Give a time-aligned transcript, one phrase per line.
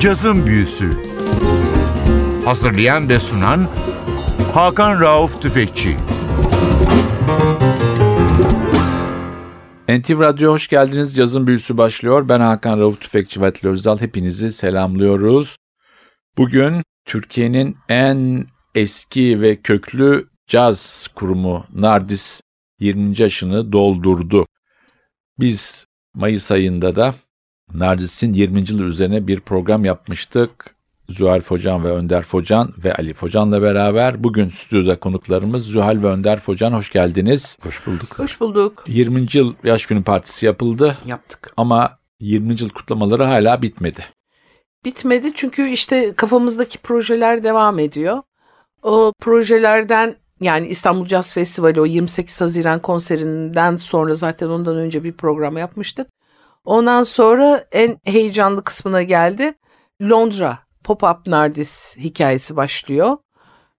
[0.00, 0.90] Cazın Büyüsü
[2.44, 3.68] Hazırlayan ve sunan
[4.54, 5.96] Hakan Rauf Tüfekçi
[9.88, 11.16] NTV Radyo hoş geldiniz.
[11.16, 12.28] Cazın Büyüsü başlıyor.
[12.28, 13.98] Ben Hakan Rauf Tüfekçi ve Özal.
[13.98, 15.56] Hepinizi selamlıyoruz.
[16.38, 22.40] Bugün Türkiye'nin en eski ve köklü caz kurumu Nardis
[22.78, 23.22] 20.
[23.22, 24.46] yaşını doldurdu.
[25.38, 27.14] Biz Mayıs ayında da
[27.74, 28.64] Nardis'in 20.
[28.70, 30.74] yılı üzerine bir program yapmıştık.
[31.08, 36.40] Zühal Focan ve Önder Focan ve Ali Focan'la beraber bugün stüdyoda konuklarımız Zühal ve Önder
[36.40, 37.58] Focan hoş geldiniz.
[37.62, 38.18] Hoş bulduk.
[38.18, 38.84] Hoş bulduk.
[38.86, 39.26] 20.
[39.32, 41.52] yıl yaş günü partisi yapıldı Yaptık.
[41.56, 42.60] ama 20.
[42.60, 44.04] yıl kutlamaları hala bitmedi.
[44.84, 48.22] Bitmedi çünkü işte kafamızdaki projeler devam ediyor.
[48.82, 55.12] O projelerden yani İstanbul Jazz Festivali o 28 Haziran konserinden sonra zaten ondan önce bir
[55.12, 56.06] program yapmıştık.
[56.70, 59.54] Ondan sonra en heyecanlı kısmına geldi.
[60.02, 63.16] Londra Pop-Up Nardis hikayesi başlıyor.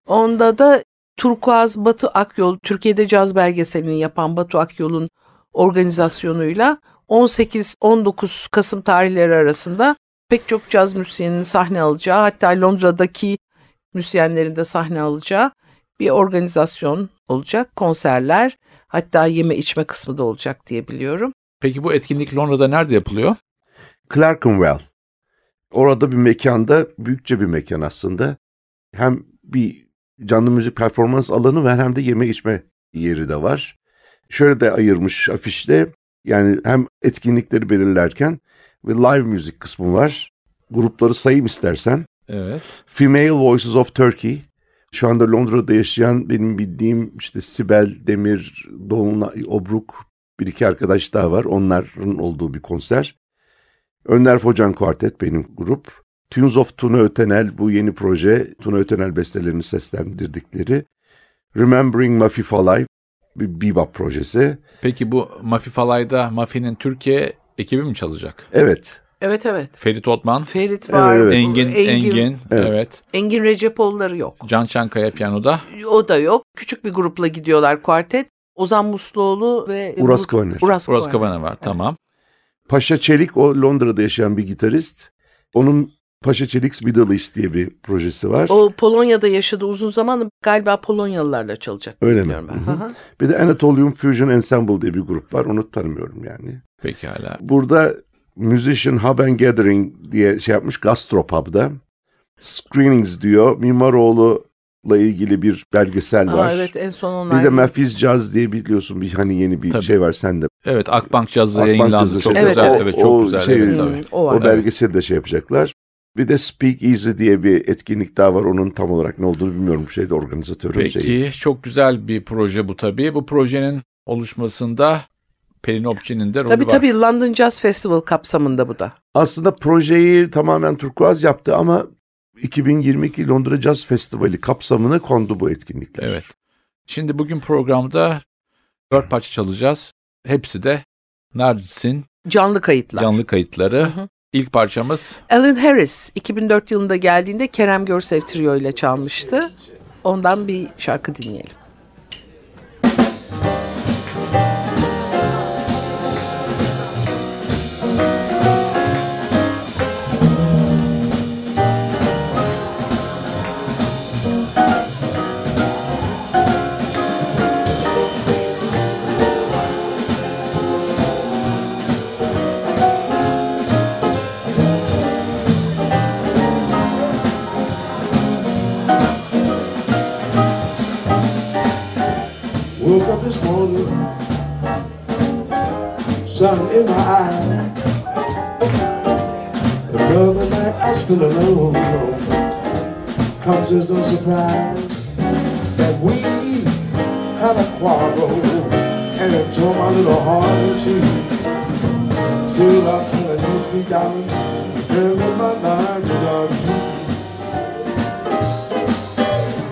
[0.08, 0.84] Onda da
[1.18, 5.10] Turkuaz Batu Akyol, Türkiye'de caz belgeselini yapan Batu Akyol'un
[5.54, 6.78] organizasyonuyla
[7.10, 9.96] 18-19 Kasım tarihleri arasında
[10.30, 13.38] pek çok caz müzisyeninin sahne alacağı hatta Londra'daki
[13.94, 15.52] müzisyenlerin de sahne alacağı
[16.00, 17.76] bir organizasyon olacak.
[17.76, 21.34] Konserler hatta yeme içme kısmı da olacak diye biliyorum.
[21.62, 23.36] Peki bu etkinlik Londra'da nerede yapılıyor?
[24.14, 24.80] Clerkenwell.
[25.72, 28.38] Orada bir mekanda, büyükçe bir mekan aslında.
[28.96, 29.88] Hem bir
[30.26, 33.80] canlı müzik performans alanı var hem de yeme içme yeri de var.
[34.30, 35.94] Şöyle de ayırmış afişte.
[36.26, 38.40] Yani hem etkinlikleri belirlerken
[38.86, 40.32] ve live müzik kısmı var.
[40.72, 42.06] Grupları sayayım istersen.
[42.30, 42.62] Evet.
[42.86, 44.42] Female Voices of Turkey.
[44.92, 50.11] Şu anda Londra'da yaşayan benim bildiğim işte Sibel Demir, Dolunay Obruk
[50.42, 51.44] bir iki arkadaş daha var.
[51.46, 53.16] Onların olduğu bir konser.
[54.06, 56.02] Önder Focan Kuartet benim grup.
[56.30, 58.54] Tunes of Tuna Ötenel bu yeni proje.
[58.62, 60.86] Tuna Ötenel bestelerini seslendirdikleri.
[61.58, 62.86] Remembering Mafi Falay
[63.36, 64.58] bir bebop projesi.
[64.82, 68.46] Peki bu Mafi Falay'da Mafi'nin Türkiye ekibi mi çalacak?
[68.54, 69.02] Evet.
[69.22, 69.70] Evet evet.
[69.74, 71.16] Ferit Otman, Ferit var.
[71.16, 71.34] Evet, evet.
[71.34, 72.68] Engin, Engin, Engin, evet.
[72.68, 73.04] Evet.
[73.14, 74.36] Engin Recepoğulları yok.
[74.46, 75.62] Can Çankaya piyanoda.
[75.90, 76.44] O da yok.
[76.58, 78.28] Küçük bir grupla gidiyorlar kuartet.
[78.56, 80.58] Ozan Musluoğlu ve Uras Kavaner.
[80.62, 81.40] Uras, Uras Kavaner.
[81.40, 81.58] Var.
[81.62, 81.96] Tamam.
[82.70, 85.10] Paşa Çelik o Londra'da yaşayan bir gitarist.
[85.54, 85.92] Onun
[86.22, 88.50] Paşa Çelik's Middle East diye bir projesi var.
[88.50, 91.98] O Polonya'da yaşadı uzun zaman galiba Polonyalılarla çalacak.
[92.02, 92.36] Öyle mi?
[92.50, 92.72] ben.
[92.72, 92.92] Hı hı.
[93.22, 95.46] Bir de Anatolian Fusion Ensemble diye bir grup var.
[95.46, 96.62] Onu tanımıyorum yani.
[96.82, 97.38] Pekala.
[97.42, 97.94] Burada
[98.36, 101.72] Musician Hub and Gathering diye şey yapmış Gastropub'da.
[102.40, 103.62] Screenings diyor.
[104.84, 106.48] Mimaroğlu'la ilgili bir belgesel var.
[106.48, 107.40] Aa, evet en son onlar.
[107.40, 109.84] Bir de Memphis Jazz diye biliyorsun bir hani yeni bir Tabii.
[109.84, 110.46] şey var sende.
[110.66, 111.98] Evet Akbank Cazı Akbank yayınlandı.
[112.06, 112.66] Cazı Çok şey- güzel.
[112.70, 113.42] Evet, Evet, çok o güzel.
[113.42, 114.02] şey- evet, tabii.
[114.12, 114.36] o var.
[114.36, 115.74] O belgeseli de şey yapacaklar.
[116.18, 118.44] Bir de Speak Easy diye bir etkinlik daha var.
[118.44, 119.86] Onun tam olarak ne olduğunu bilmiyorum.
[119.90, 121.32] Şeyde organizatörün Peki şeyi.
[121.32, 123.14] çok güzel bir proje bu tabii.
[123.14, 125.02] Bu projenin oluşmasında
[125.64, 126.70] Pelin Opçi'nin de rolü Tabii var.
[126.70, 128.94] tabii London Jazz Festival kapsamında bu da.
[129.14, 131.88] Aslında projeyi tamamen turkuaz yaptı ama
[132.44, 136.08] 2022 Londra Jazz Festivali kapsamına kondu bu etkinlikler.
[136.08, 136.24] Evet.
[136.86, 138.22] Şimdi bugün programda
[138.92, 139.94] dört parça çalacağız.
[140.26, 140.84] Hepsi de
[141.36, 143.02] Nardis'in Canlı kayıtlar.
[143.02, 143.78] canlı kayıtları.
[143.82, 144.08] Hı hı.
[144.34, 149.52] İlk parçamız Alan Harris 2004 yılında geldiğinde Kerem Görsev Trio ile çalmıştı.
[150.04, 151.52] Ondan bir şarkı dinleyelim.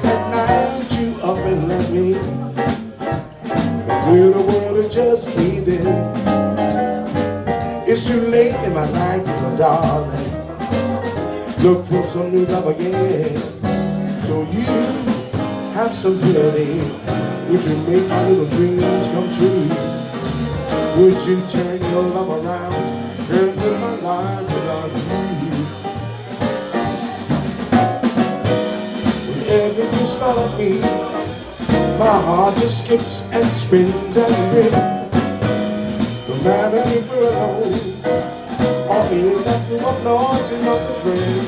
[0.03, 2.13] At night you up and left me.
[4.03, 5.85] Through the world and just leaving.
[7.87, 10.29] It's too late in my life, my darling.
[11.63, 13.37] Look for some new love again.
[14.23, 14.63] So you
[15.73, 16.79] have some pity.
[17.49, 19.67] Would you make my little dreams come true?
[21.01, 24.58] Would you turn your love around and live my life
[30.19, 30.79] Me,
[31.97, 34.73] my heart just skips and spins and rings.
[36.27, 37.73] No matter if we're alone
[38.89, 41.47] or in that room of noise and not the friend.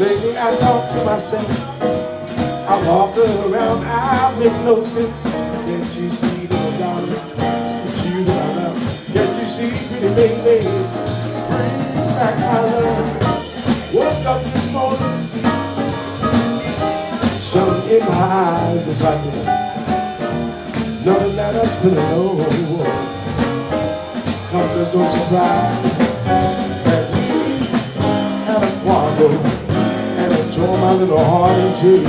[0.00, 1.46] Lately I talk to myself.
[2.66, 5.22] I walk around, I make no sense.
[5.24, 7.20] Can't you see that darling?
[7.86, 8.76] It's you that.
[9.12, 10.64] Can't you see, pretty baby?
[11.50, 13.23] Bring back my love.
[18.14, 19.44] Eyes is like it.
[21.04, 22.44] Knowing that I spent alone.
[24.50, 25.82] Comes as no surprise
[26.86, 27.66] that we
[28.46, 29.32] had a quarrel
[30.20, 32.04] and it tore my little heart in two.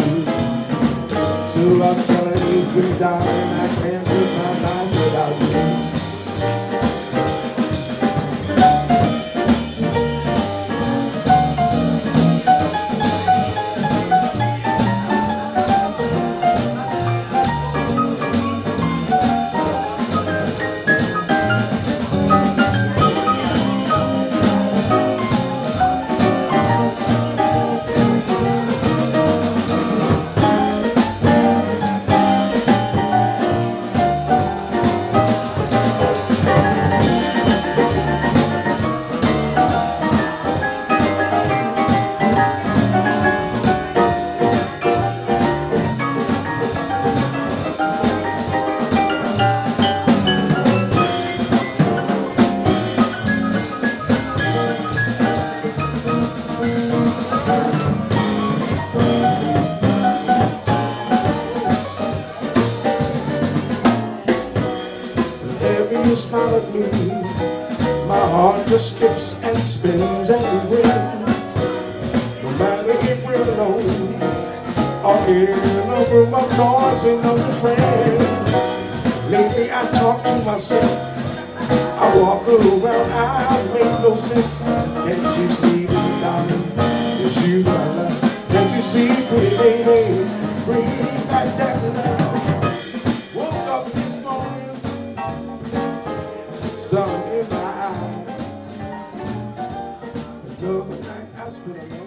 [1.43, 5.74] So I'm telling you, sweet darling, I can't live my life without you.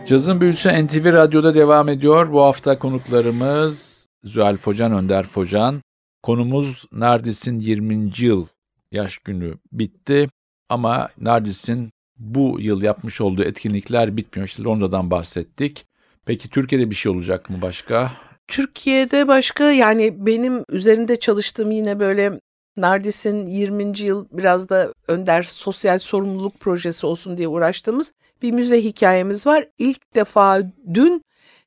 [0.08, 2.32] Cazın Büyüsü NTV Radyo'da devam ediyor.
[2.32, 5.82] Bu hafta konuklarımız Zühal Focan, Önder Focan.
[6.22, 8.10] Konumuz Nardis'in 20.
[8.19, 8.46] yıl
[8.93, 10.28] yaş günü bitti.
[10.69, 14.49] Ama Nardis'in bu yıl yapmış olduğu etkinlikler bitmiyor.
[14.49, 15.87] İşte Londra'dan bahsettik.
[16.26, 18.12] Peki Türkiye'de bir şey olacak mı başka?
[18.49, 22.40] Türkiye'de başka yani benim üzerinde çalıştığım yine böyle
[22.80, 24.00] Nardis'in 20.
[24.00, 29.69] yıl biraz da Önder Sosyal Sorumluluk Projesi olsun diye uğraştığımız bir müze hikayemiz var.
[29.78, 30.62] İlk defa
[30.94, 31.22] dün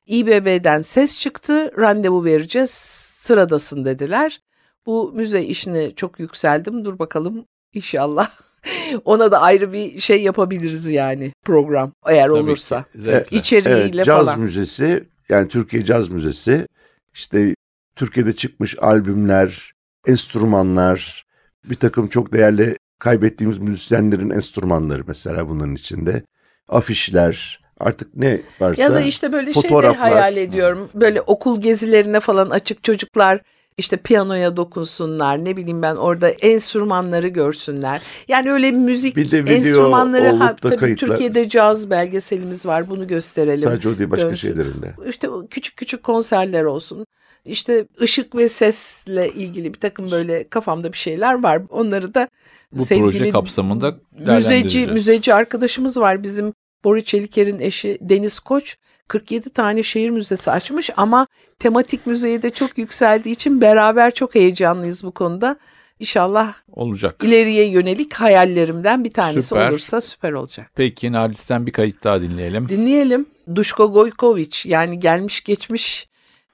[0.06, 2.70] İBB'den ses çıktı, randevu vereceğiz,
[3.16, 4.40] sıradasın dediler.
[4.86, 6.84] Bu müze işine çok yükseldim.
[6.84, 7.44] Dur bakalım
[7.74, 8.30] inşallah.
[9.04, 12.84] Ona da ayrı bir şey yapabiliriz yani program eğer Tabii olursa.
[12.92, 13.36] ki.
[13.36, 14.40] İçeriğiyle Evet, caz falan.
[14.40, 16.66] müzesi yani Türkiye Caz Müzesi
[17.14, 17.54] işte
[17.96, 19.71] Türkiye'de çıkmış albümler,
[20.06, 21.24] enstrümanlar,
[21.64, 26.22] bir takım çok değerli kaybettiğimiz müzisyenlerin enstrümanları mesela bunların içinde.
[26.68, 28.82] Afişler, artık ne varsa.
[28.82, 30.12] Ya da işte böyle şey fotoğraflar.
[30.12, 30.88] hayal ediyorum.
[30.94, 33.40] Böyle okul gezilerine falan açık çocuklar
[33.76, 35.44] işte piyanoya dokunsunlar.
[35.44, 38.02] Ne bileyim ben orada enstrümanları görsünler.
[38.28, 41.08] Yani öyle müzik Bir de video enstrümanları ha, tabii kayıtlar.
[41.08, 42.90] Türkiye'de caz belgeselimiz var.
[42.90, 43.68] Bunu gösterelim.
[43.68, 44.48] Sadece o değil başka dönsün.
[44.48, 44.94] şeylerinde.
[45.08, 47.06] İşte küçük küçük konserler olsun.
[47.44, 51.62] İşte ışık ve sesle ilgili bir takım böyle kafamda bir şeyler var.
[51.70, 52.28] Onları da
[52.72, 56.52] Bu sevgili proje kapsamında müzeci müzeci arkadaşımız var bizim
[56.84, 58.76] Bori Çeliker'in eşi Deniz Koç
[59.08, 61.26] 47 tane şehir müzesi açmış ama
[61.58, 65.56] tematik müzeye de çok yükseldiği için beraber çok heyecanlıyız bu konuda.
[66.00, 67.24] İnşallah olacak.
[67.24, 69.70] ileriye yönelik hayallerimden bir tanesi Süper.
[69.70, 70.70] olursa süper olacak.
[70.74, 72.68] Peki Nardis'ten bir kayıt daha dinleyelim.
[72.68, 73.26] Dinleyelim.
[73.54, 76.08] Duşko Gojkovic yani gelmiş geçmiş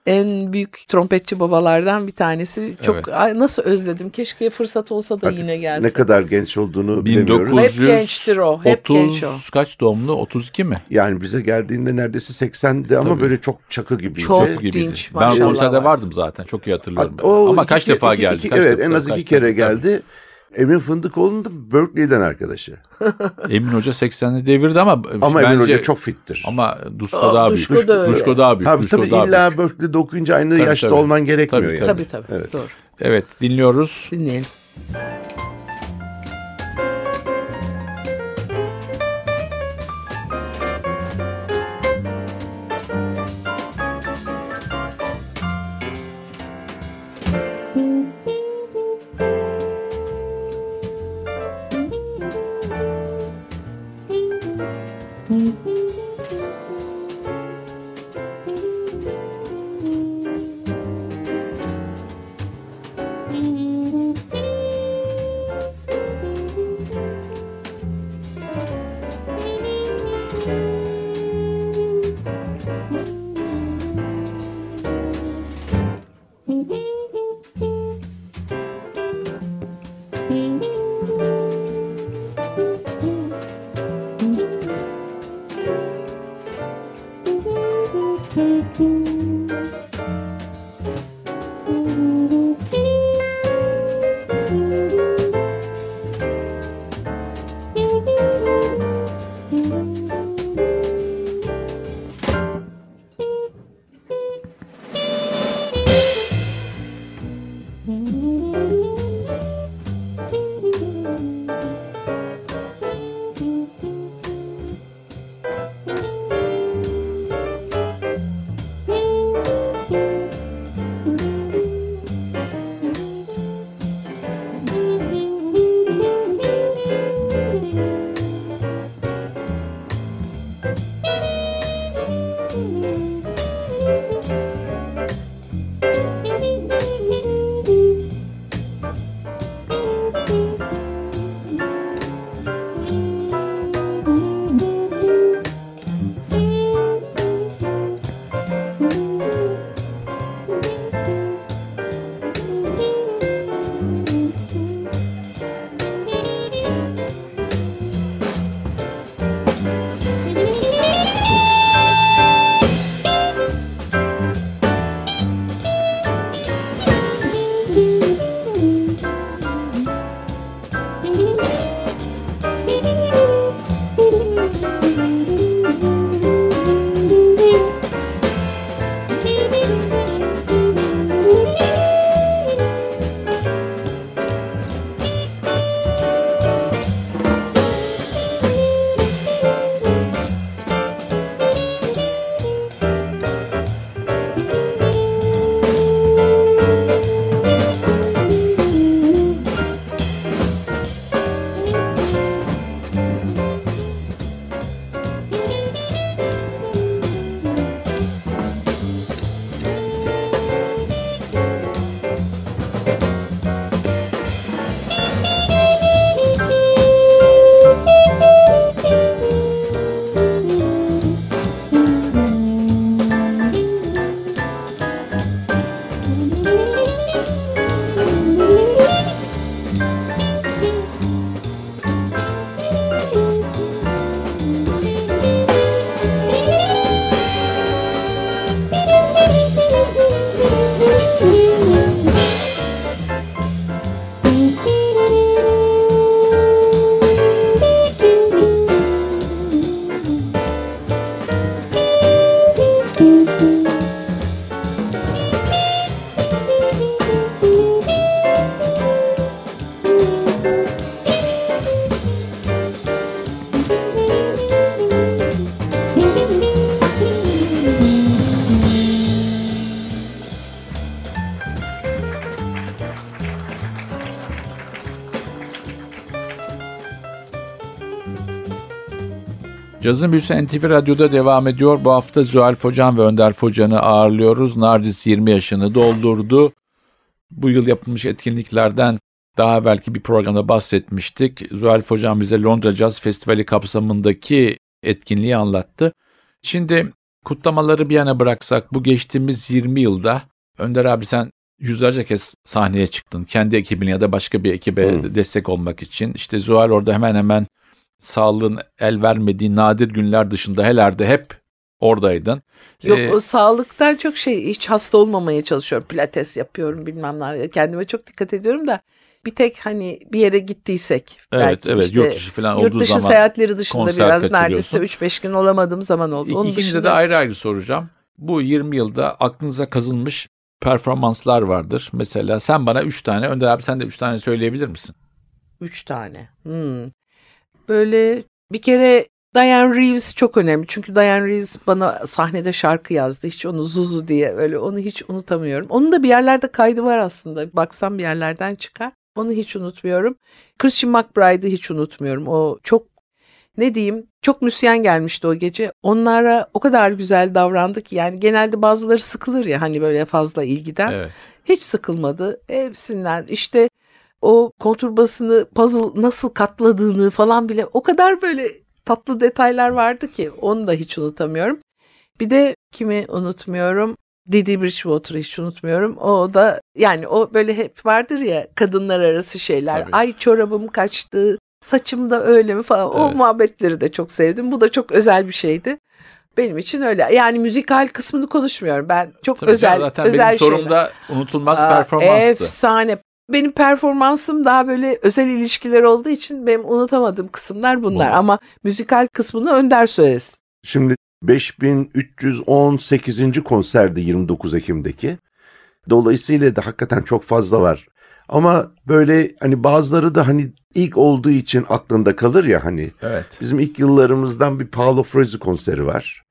[0.08, 2.74] en büyük trompetçi babalardan bir tanesi.
[2.86, 3.08] Çok Evet.
[3.08, 4.10] Ay, nasıl özledim.
[4.10, 5.86] Keşke fırsat olsa da Artık yine gelse.
[5.88, 7.58] Ne kadar genç olduğunu bilemiyoruz.
[7.58, 9.30] Hep gençtir o, hep 30 genç o.
[9.52, 10.12] kaç doğumlu?
[10.12, 10.82] 32 mi?
[10.90, 13.20] Yani bize geldiğinde neredeyse 80'di ama Tabii.
[13.20, 14.18] böyle çok çakı gibiydi.
[14.18, 14.78] Çok Gibiydi.
[14.88, 15.82] dinç, Ben maşallah konserde var.
[15.84, 16.44] vardım zaten.
[16.44, 17.12] Çok iyi hatırlıyorum.
[17.16, 18.36] Hatta o Ama iki kaç ke- defa iki- geldi?
[18.36, 20.02] iki- kaç evet defa- en az iki kere defa- geldi.
[20.56, 22.76] Emin Fındıkoğlu'nun da Berkeley'den arkadaşı.
[23.50, 26.44] Emin Hoca 80'li devirdi ama Ama bence, Emin Hoca çok fittir.
[26.46, 27.70] ama Dusko Aa, daha büyük.
[27.70, 28.08] Dusko da.
[28.08, 28.70] Dusko daha büyük.
[28.70, 29.58] Tabii Dusko tabii daha illa büyük.
[29.70, 30.98] Berkeley'de okuyunca aynı Tabii, yaşta tabii.
[31.00, 31.86] olman gerekmiyor Tabii, yani.
[31.86, 32.26] Tabii tabii.
[32.38, 32.52] Evet.
[32.52, 32.66] Doğru.
[33.00, 34.08] Evet dinliyoruz.
[34.10, 34.46] Dinleyelim.
[279.82, 281.78] Cazın Büyüsü NTV Radyo'da devam ediyor.
[281.84, 284.56] Bu hafta Zuhal Focan ve Önder Focan'ı ağırlıyoruz.
[284.56, 286.52] Nardis 20 yaşını doldurdu.
[287.30, 288.98] Bu yıl yapılmış etkinliklerden
[289.36, 291.42] daha belki bir programda bahsetmiştik.
[291.52, 295.92] Zuhal Focan bize Londra Jazz Festivali kapsamındaki etkinliği anlattı.
[296.42, 296.92] Şimdi
[297.24, 300.22] kutlamaları bir yana bıraksak bu geçtiğimiz 20 yılda
[300.58, 301.30] Önder abi sen
[301.60, 303.24] yüzlerce kez sahneye çıktın.
[303.24, 305.14] Kendi ekibine ya da başka bir ekibe Hmm.
[305.14, 306.12] destek olmak için.
[306.12, 307.46] İşte Zuhal orada hemen hemen
[307.98, 311.26] sağlığın el vermediği nadir günler dışında helerde hep
[311.80, 312.42] oradaydın.
[312.82, 315.88] Yok Ee, o sağlıktan çok şey hiç hasta olmamaya çalışıyorum.
[315.88, 317.48] Pilates yapıyorum bilmem ne.
[317.48, 318.80] Kendime çok dikkat ediyorum da
[319.26, 321.18] bir tek hani bir yere gittiysek.
[321.32, 323.08] evet belki evet işte yurt dışı falan yurt olduğu dışı zaman.
[323.08, 326.30] seyahatleri dışında biraz neredeyse 3-5 gün olamadığım zaman oldu.
[326.34, 327.90] Onun İkinci de dışında de ayrı ayrı soracağım.
[328.18, 330.28] Bu 20 yılda aklınıza kazınmış
[330.60, 331.90] performanslar vardır.
[331.92, 334.94] Mesela sen bana 3 tane, Önder abi sen de 3 tane söyleyebilir misin?
[335.60, 336.28] 3 tane.
[336.42, 336.90] Hmm.
[337.68, 338.22] Böyle
[338.52, 340.66] bir kere Diane Reeves çok önemli.
[340.68, 343.26] Çünkü Diane Reeves bana sahnede şarkı yazdı.
[343.26, 345.66] Hiç onu Zuzu diye öyle onu hiç unutamıyorum.
[345.70, 347.52] Onun da bir yerlerde kaydı var aslında.
[347.52, 348.92] Baksam bir yerlerden çıkar.
[349.16, 350.16] Onu hiç unutmuyorum.
[350.58, 352.28] Christian McBride'ı hiç unutmuyorum.
[352.28, 352.86] O çok
[353.58, 355.72] ne diyeyim çok müsyen gelmişti o gece.
[355.82, 360.92] Onlara o kadar güzel davrandı ki yani genelde bazıları sıkılır ya hani böyle fazla ilgiden.
[360.92, 361.14] Evet.
[361.44, 362.40] Hiç sıkılmadı.
[362.46, 363.68] Hepsinden işte
[364.22, 368.52] o konturbasını puzzle nasıl katladığını falan bile o kadar böyle
[368.84, 371.58] tatlı detaylar vardı ki onu da hiç unutamıyorum.
[372.20, 373.96] Bir de kimi unutmuyorum?
[374.30, 375.96] Didi Bridgewater'ı hiç unutmuyorum.
[375.98, 379.84] O da yani o böyle hep vardır ya kadınlar arası şeyler.
[379.84, 379.92] Tabii.
[379.96, 382.94] Ay çorabım kaçtı, saçım da öyle mi falan.
[382.94, 383.16] O Evet.
[383.16, 384.52] muhabbetleri de çok sevdim.
[384.52, 385.78] Bu da çok özel bir şeydi.
[386.36, 387.08] Benim için öyle.
[387.14, 388.88] Yani müzikal kısmını konuşmuyorum.
[388.88, 390.56] Ben çok Tabii özel canım, zaten özel benim şeyler.
[390.56, 392.26] sorum da unutulmaz Aa, performanstı.
[392.26, 392.98] Efsane.
[393.32, 398.12] Benim performansım daha böyle özel ilişkiler olduğu için benim unutamadığım kısımlar bunlar.
[398.12, 398.16] Bu.
[398.16, 400.34] Ama müzikal kısmını Önder söylesin.
[400.64, 403.42] Şimdi 5318.
[403.44, 405.18] konserdi 29 Ekim'deki.
[405.90, 407.88] Dolayısıyla da hakikaten çok fazla var.
[408.28, 412.90] Ama böyle hani bazıları da hani ilk olduğu için aklında kalır ya hani.
[413.02, 413.26] Evet.
[413.40, 416.22] Bizim ilk yıllarımızdan bir Paolo Fresu konseri var.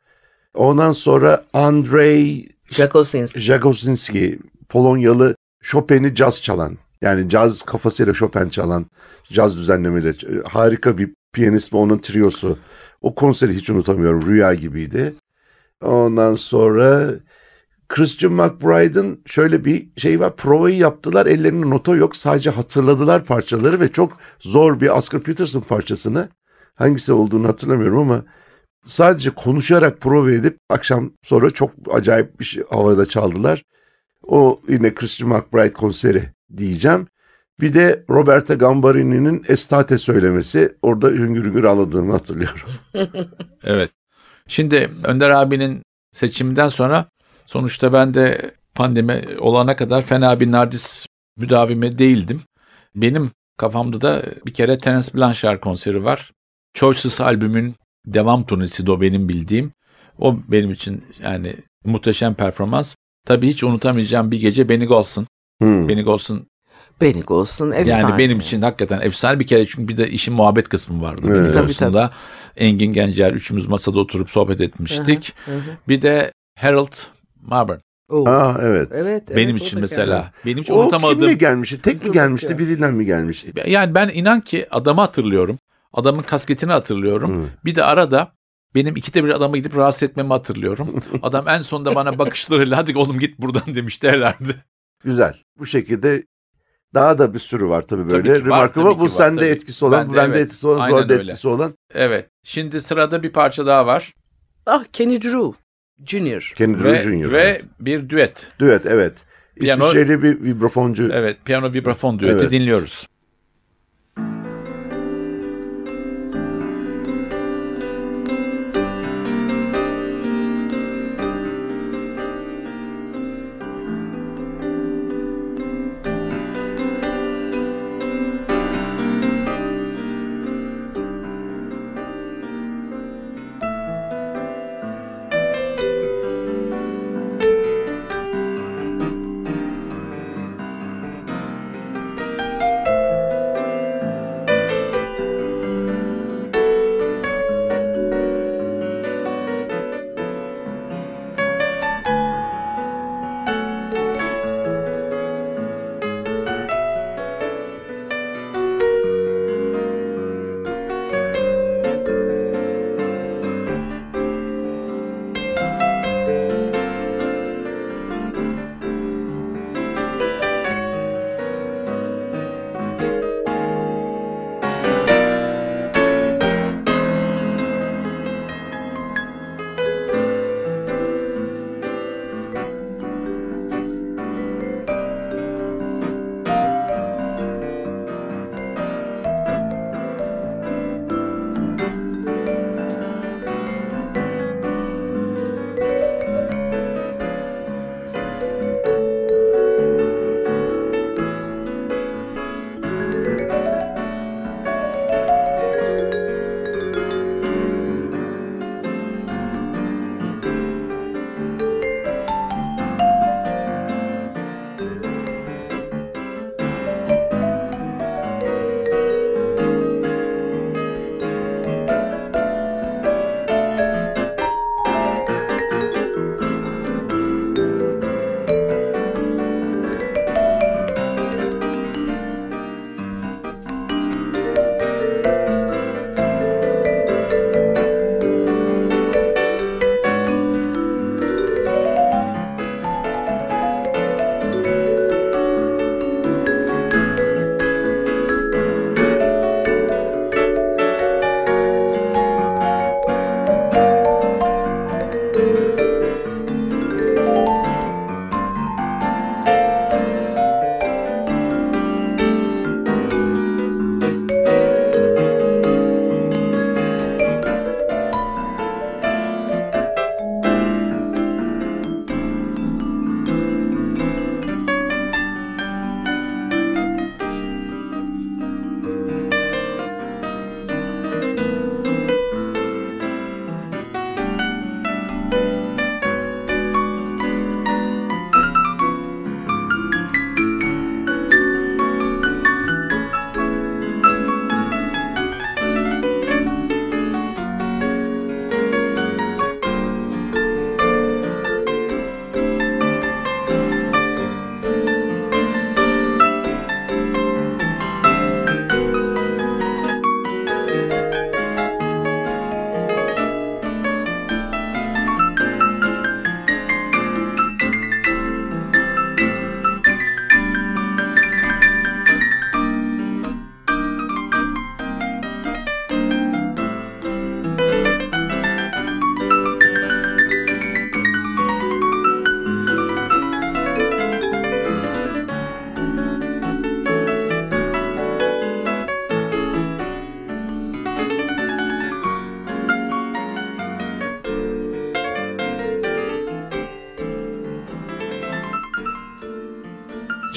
[0.54, 3.38] Ondan sonra Andrei Jacosins.
[3.38, 4.40] Jagosinski,
[4.70, 6.78] Polonyalı Chopin'i caz çalan.
[7.02, 8.86] Yani caz kafasıyla Chopin çalan,
[9.24, 10.44] caz düzenlemeleri.
[10.44, 12.58] Harika bir piyanist ve onun triosu.
[13.02, 14.26] O konseri hiç unutamıyorum.
[14.26, 15.14] Rüya gibiydi.
[15.82, 17.14] Ondan sonra
[17.90, 20.36] Christian McBride'ın şöyle bir şey var.
[20.36, 21.26] Provayı yaptılar.
[21.26, 22.16] Ellerinde nota yok.
[22.16, 26.30] Sadece hatırladılar parçaları ve çok zor bir Oscar Peterson parçasını.
[26.76, 28.24] Hangisi olduğunu hatırlamıyorum ama
[28.86, 33.64] sadece konuşarak prova edip akşam sonra çok acayip bir şey havada çaldılar.
[34.24, 36.24] O yine Christian McBride konseri
[36.58, 37.08] diyeceğim.
[37.62, 40.78] Bir de Roberta Gambarini'nin Estate söylemesi.
[40.82, 42.70] Orada hüngür hüngür ağladığımı hatırlıyorum.
[43.64, 43.92] Evet.
[44.48, 45.82] Şimdi Önder abinin
[46.14, 47.06] seçiminden sonra
[47.46, 51.06] sonuçta ben de pandemi olana kadar fena bir Nardis
[51.38, 52.42] müdavimi değildim.
[52.96, 56.32] Benim kafamda da bir kere Terence Blanchard konseri var.
[56.74, 59.72] Choices albümün devam turnesi de o benim bildiğim.
[60.20, 61.56] O benim için yani
[61.86, 62.96] muhteşem performans.
[63.26, 65.28] Tabii hiç unutamayacağım bir gece Benny Golson.
[65.62, 65.88] Hmm.
[65.88, 66.48] Benny Golson
[67.02, 68.02] Benny Golson efsane.
[68.02, 71.22] yani benim için hakikaten efsane bir kere çünkü bir de işin muhabbet kısmı vardı.
[71.28, 71.38] Evet.
[71.38, 72.12] Benny Tabii, Golson'da.
[72.58, 75.34] Engin Gencer üçümüz masada oturup sohbet etmiştik.
[75.46, 75.62] Hı hı.
[75.88, 76.94] Bir de Harold
[77.42, 77.78] Marburn.
[78.10, 78.30] Oo.
[78.30, 78.90] Aa evet.
[78.92, 80.32] Evet, evet, benim o için mesela.
[80.46, 81.20] Benim için O unutamadığım.
[81.20, 81.82] kimle gelmişti?
[81.82, 82.50] Tek mi gelmişti?
[82.50, 82.76] bakıyorum.
[82.76, 83.52] Biriyle mi gelmişti?
[83.66, 85.60] Yani ben inan ki adamı hatırlıyorum.
[85.94, 87.36] Adamın kasketini hatırlıyorum.
[87.36, 87.46] Hmm.
[87.66, 88.32] Bir de arada
[88.76, 91.04] benim ikide bir adama gidip rahatsız etmemi hatırlıyorum.
[91.22, 94.52] Adam en sonunda bana bakışlarıyla hadi oğlum git buradan demişti herhalde.
[95.04, 95.36] Güzel.
[95.60, 96.24] Bu şekilde
[96.94, 98.34] daha da bir sürü var tabii böyle.
[98.34, 98.90] Tabii var, Remarkable.
[98.90, 99.50] tabii bu var, sende tabii.
[99.50, 100.46] etkisi olan, Bende bu bende evet.
[100.46, 101.14] etkisi olan, Aynen öyle.
[101.14, 101.74] etkisi olan.
[101.94, 102.30] Evet.
[102.44, 104.14] Şimdi sırada bir parça daha var.
[104.66, 105.58] Ah Kenny Drew
[106.06, 106.54] Jr.
[106.56, 107.32] Kenny Drew Ve, Jr.
[107.32, 108.48] ve bir düet.
[108.60, 109.14] Düet evet.
[109.60, 111.10] Piyano- İsviçreli bir vibrafoncu.
[111.14, 111.38] Evet.
[111.46, 112.52] Piyano vibrafon düeti Evet.
[112.52, 113.08] dinliyoruz.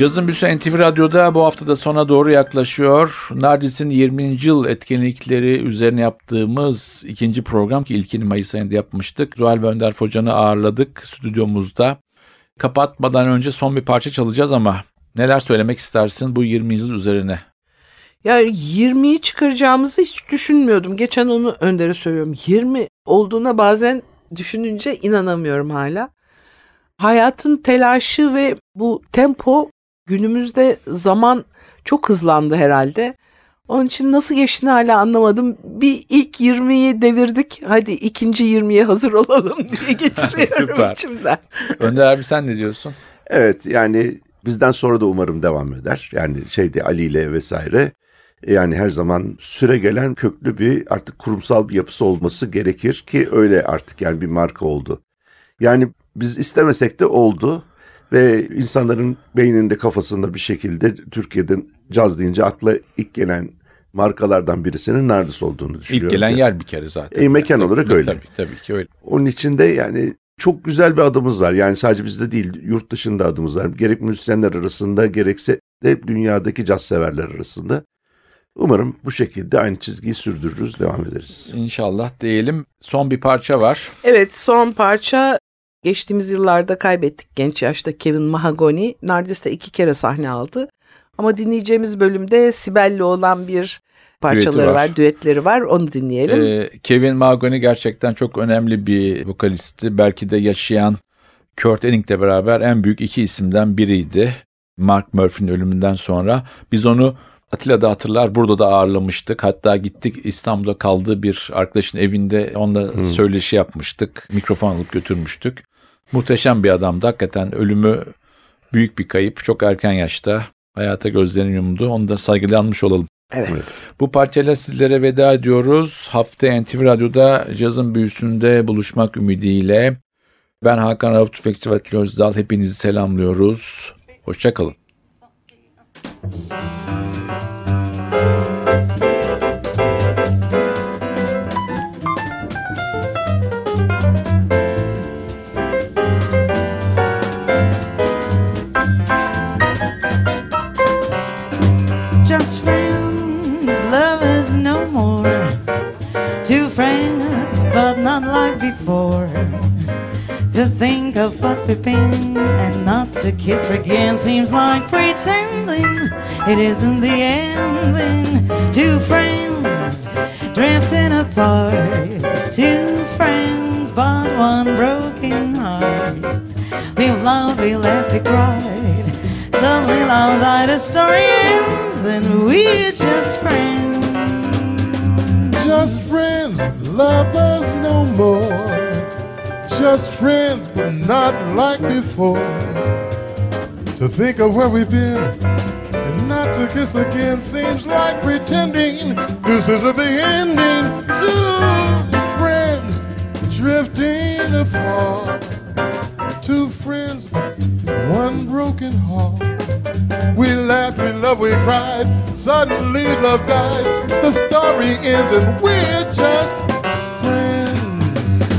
[0.00, 3.28] Cazın Büyüsü NTV Radyo'da bu hafta da sona doğru yaklaşıyor.
[3.30, 4.36] Nardis'in 20.
[4.42, 9.36] yıl etkinlikleri üzerine yaptığımız ikinci program ki ilkini Mayıs ayında yapmıştık.
[9.36, 11.98] Zuhal ve Önder Focan'ı ağırladık stüdyomuzda.
[12.58, 14.84] kapatmadan önce son bir parça çalacağız ama
[15.16, 17.38] neler söylemek istersin bu 20 yıl üzerine?
[18.24, 20.96] Ya 20'yi çıkaracağımızı hiç düşünmüyordum.
[20.96, 22.34] Geçen onu Önder'e söylüyorum.
[22.46, 24.02] 20 olduğuna bazen
[24.36, 26.10] düşününce inanamıyorum hala.
[26.96, 29.70] Hayatın telaşı ve bu tempo
[30.10, 31.44] günümüzde zaman
[31.84, 33.14] çok hızlandı herhalde.
[33.68, 35.56] Onun için nasıl geçtiğini hala anlamadım.
[35.64, 37.62] Bir ilk 20'yi devirdik.
[37.66, 40.90] Hadi ikinci 20'ye hazır olalım diye geçiriyorum Süper.
[40.90, 41.38] içimden.
[41.78, 42.94] Önder abi sen ne diyorsun?
[43.26, 46.10] Evet yani bizden sonra da umarım devam eder.
[46.12, 47.92] Yani şeyde Ali ile vesaire.
[48.46, 53.62] Yani her zaman süre gelen köklü bir artık kurumsal bir yapısı olması gerekir ki öyle
[53.62, 55.02] artık yani bir marka oldu.
[55.60, 57.64] Yani biz istemesek de oldu
[58.12, 63.50] ve insanların beyninde kafasında bir şekilde Türkiye'den caz deyince akla ilk gelen
[63.92, 66.08] markalardan birisinin Nardis olduğunu düşünüyorum.
[66.08, 67.22] İlk gelen yer bir kere zaten.
[67.22, 68.12] E, mekan Tabii, olarak tabii, öyle.
[68.12, 68.88] Tabii, tabii ki öyle.
[69.04, 71.52] Onun içinde yani çok güzel bir adımız var.
[71.52, 73.66] Yani sadece bizde değil, yurt dışında adımız var.
[73.66, 77.84] Gerek müzisyenler arasında gerekse de dünyadaki caz severler arasında.
[78.56, 81.50] Umarım bu şekilde aynı çizgiyi sürdürürüz, devam ederiz.
[81.54, 82.66] İnşallah diyelim.
[82.80, 83.90] Son bir parça var.
[84.04, 85.38] Evet son parça
[85.82, 88.94] geçtiğimiz yıllarda kaybettik genç yaşta Kevin Mahagoni.
[89.02, 90.68] Nardis'te iki kere sahne aldı.
[91.18, 93.80] Ama dinleyeceğimiz bölümde Sibel'le olan bir
[94.20, 94.74] parçaları var.
[94.74, 94.96] var.
[94.96, 95.60] düetleri var.
[95.60, 96.42] Onu dinleyelim.
[96.42, 99.98] Ee, Kevin Mahogany gerçekten çok önemli bir vokalisti.
[99.98, 100.96] Belki de yaşayan
[101.62, 104.36] Kurt Enning'le beraber en büyük iki isimden biriydi.
[104.78, 106.46] Mark Murphy'nin ölümünden sonra.
[106.72, 107.16] Biz onu
[107.52, 109.44] Atilla'da hatırlar burada da ağırlamıştık.
[109.44, 114.28] Hatta gittik İstanbul'da kaldığı bir arkadaşın evinde onunla söyleşi yapmıştık.
[114.32, 115.69] Mikrofon alıp götürmüştük.
[116.12, 117.06] Muhteşem bir adamdı.
[117.06, 118.04] Hakikaten ölümü
[118.72, 119.44] büyük bir kayıp.
[119.44, 120.44] Çok erken yaşta
[120.74, 121.88] hayata gözlerini yumdu.
[121.88, 123.08] Onu da saygıyla anmış olalım.
[123.32, 123.64] evet.
[124.00, 126.08] Bu parçayla sizlere veda ediyoruz.
[126.10, 129.96] Hafta NTV Radyo'da cazın büyüsünde buluşmak ümidiyle.
[130.64, 132.34] Ben Hakan Rauf Tüfekçi ve Atilla Özdal.
[132.34, 133.92] Hepinizi selamlıyoruz.
[134.24, 134.74] Hoşçakalın.
[136.22, 136.89] Just
[156.70, 159.28] friends, but not like before.
[160.52, 166.10] To think of what we've been and not to kiss again seems like pretending
[166.48, 168.48] it isn't the ending.
[168.72, 170.06] Two friends
[170.54, 172.50] drifting apart.
[172.50, 176.42] Two friends, but one broken heart.
[176.96, 179.14] We loved, we laughed, we cried.
[179.52, 182.04] Suddenly, love died, the story ends,
[187.00, 188.60] lovers no more.
[189.80, 192.50] Just friends, but not like before.
[194.00, 195.22] To think of where we've been
[195.94, 199.14] and not to kiss again seems like pretending
[199.48, 200.84] this isn't the ending.
[201.22, 202.92] Two friends
[203.56, 205.40] drifting apart.
[206.42, 207.30] Two friends,
[208.22, 209.40] one broken heart.
[210.36, 212.06] We laughed, we loved, we cried.
[212.34, 213.86] Suddenly love died.
[214.24, 216.54] The story ends and we're just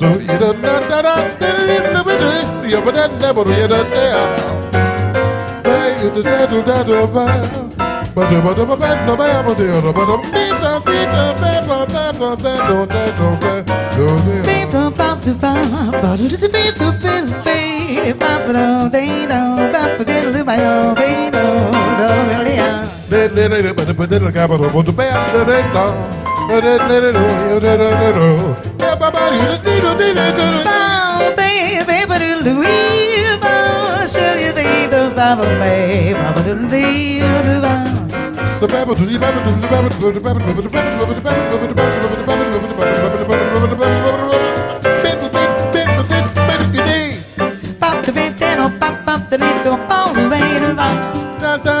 [0.00, 1.00] So you don't know that
[30.66, 36.16] Oh, baby, but Louis, I'll show you the Bible, babe.
[36.16, 37.99] I'll do the Bible.
[38.60, 42.24] The Babadook, the Babadook, the Babadook, the Babadook, the Babadook, the Babadook, the Babadook, the
[42.26, 42.39] Babadook,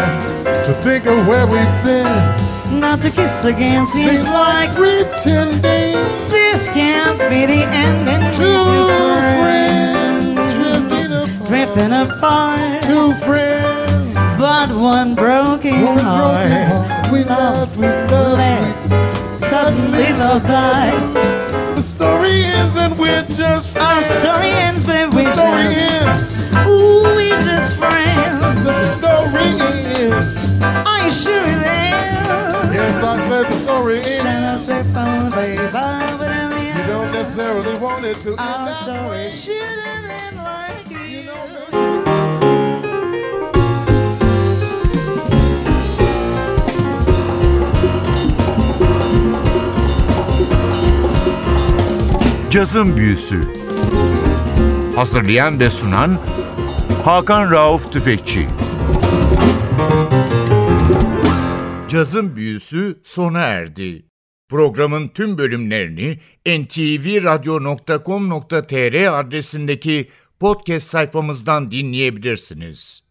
[0.66, 5.96] To think of where we've been Not to kiss again seems seems like like pretending.
[6.30, 8.22] this can't be the ending.
[8.32, 8.64] Two
[9.36, 11.48] friends drifting apart.
[11.48, 16.48] drifting apart, Two friends, but one broken one broken heart.
[16.52, 17.12] heart.
[17.12, 21.02] We loved, we loved, Suddenly love died.
[21.76, 24.06] The story ends and we're just Our friends.
[24.20, 26.68] story ends, but The we story just ends.
[26.68, 28.07] ooh, we just friends.
[33.38, 35.46] The story in the
[36.76, 39.30] You don't necessarily want it to end that way.
[39.30, 41.22] shouldn't end like You you.
[41.22, 41.98] know that.
[52.50, 53.40] Cazın Büyüsü
[54.96, 56.18] Hazırlayan ve sunan
[57.04, 58.46] Hakan Rauf Tüfekçi
[61.88, 64.06] Cazın Büyüsü sona erdi.
[64.48, 70.08] Programın tüm bölümlerini ntvradio.com.tr adresindeki
[70.40, 73.07] podcast sayfamızdan dinleyebilirsiniz.